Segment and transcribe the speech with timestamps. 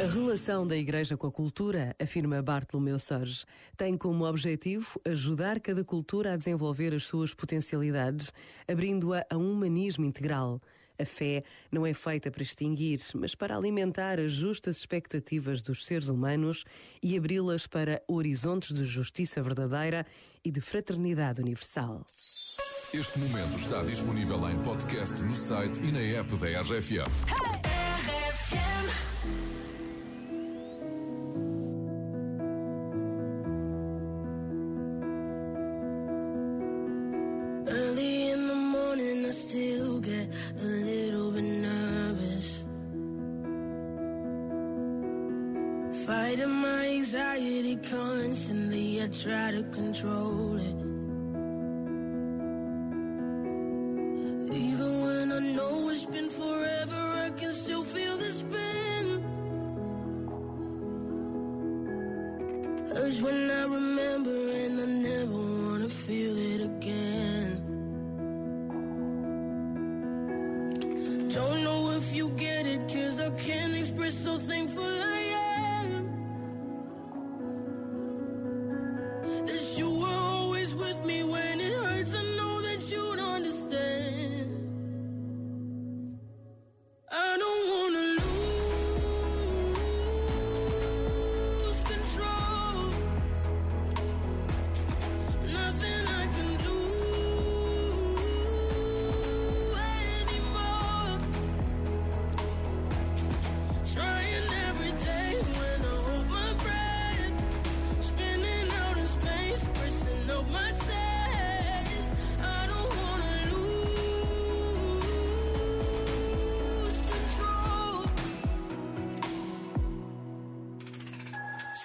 [0.00, 3.44] A relação da Igreja com a cultura, afirma Bartolomeu Sorge,
[3.76, 8.32] tem como objetivo ajudar cada cultura a desenvolver as suas potencialidades,
[8.68, 10.60] abrindo-a a um humanismo integral.
[11.00, 16.06] A fé não é feita para extinguir, mas para alimentar as justas expectativas dos seres
[16.06, 16.64] humanos
[17.02, 20.06] e abri-las para horizontes de justiça verdadeira
[20.44, 22.06] e de fraternidade universal.
[22.94, 27.58] Este momento está disponível em podcast no site e na app da RFM.
[28.50, 29.07] Early
[46.08, 50.78] Fighting my anxiety constantly, I try to control it.
[54.56, 59.06] Even when I know it's been forever, I can still feel the spin.
[62.96, 67.52] Urge when I remember, and I never wanna feel it again.
[71.34, 75.37] Don't know if you get it, cause I can't express how thankful I am.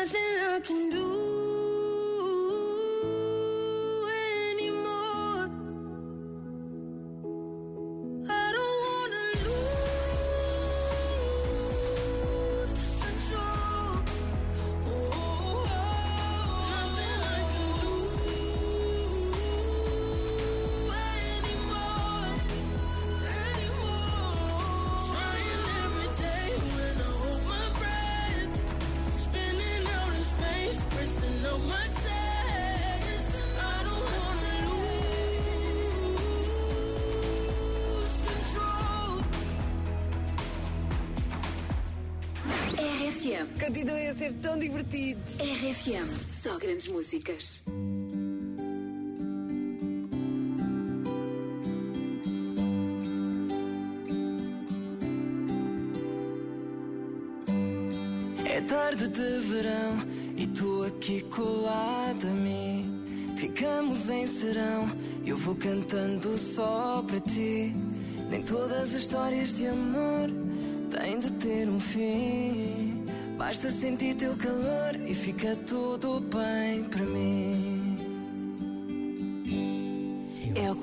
[0.00, 1.29] Nothing I can do
[43.40, 43.58] RFM.
[43.58, 45.38] Continuem a ser tão divertidos.
[45.38, 46.22] RFM.
[46.22, 47.62] Só grandes músicas.
[58.44, 59.96] É tarde de verão
[60.36, 62.98] e tu aqui colada a mim.
[63.36, 64.90] Ficamos em serão,
[65.24, 67.72] eu vou cantando só para ti.
[68.28, 70.28] Nem todas as histórias de amor
[70.90, 72.79] têm de ter um fim.
[73.50, 77.96] Basta sentir teu calor e fica tudo bem para mim.
[80.54, 80.76] É Eu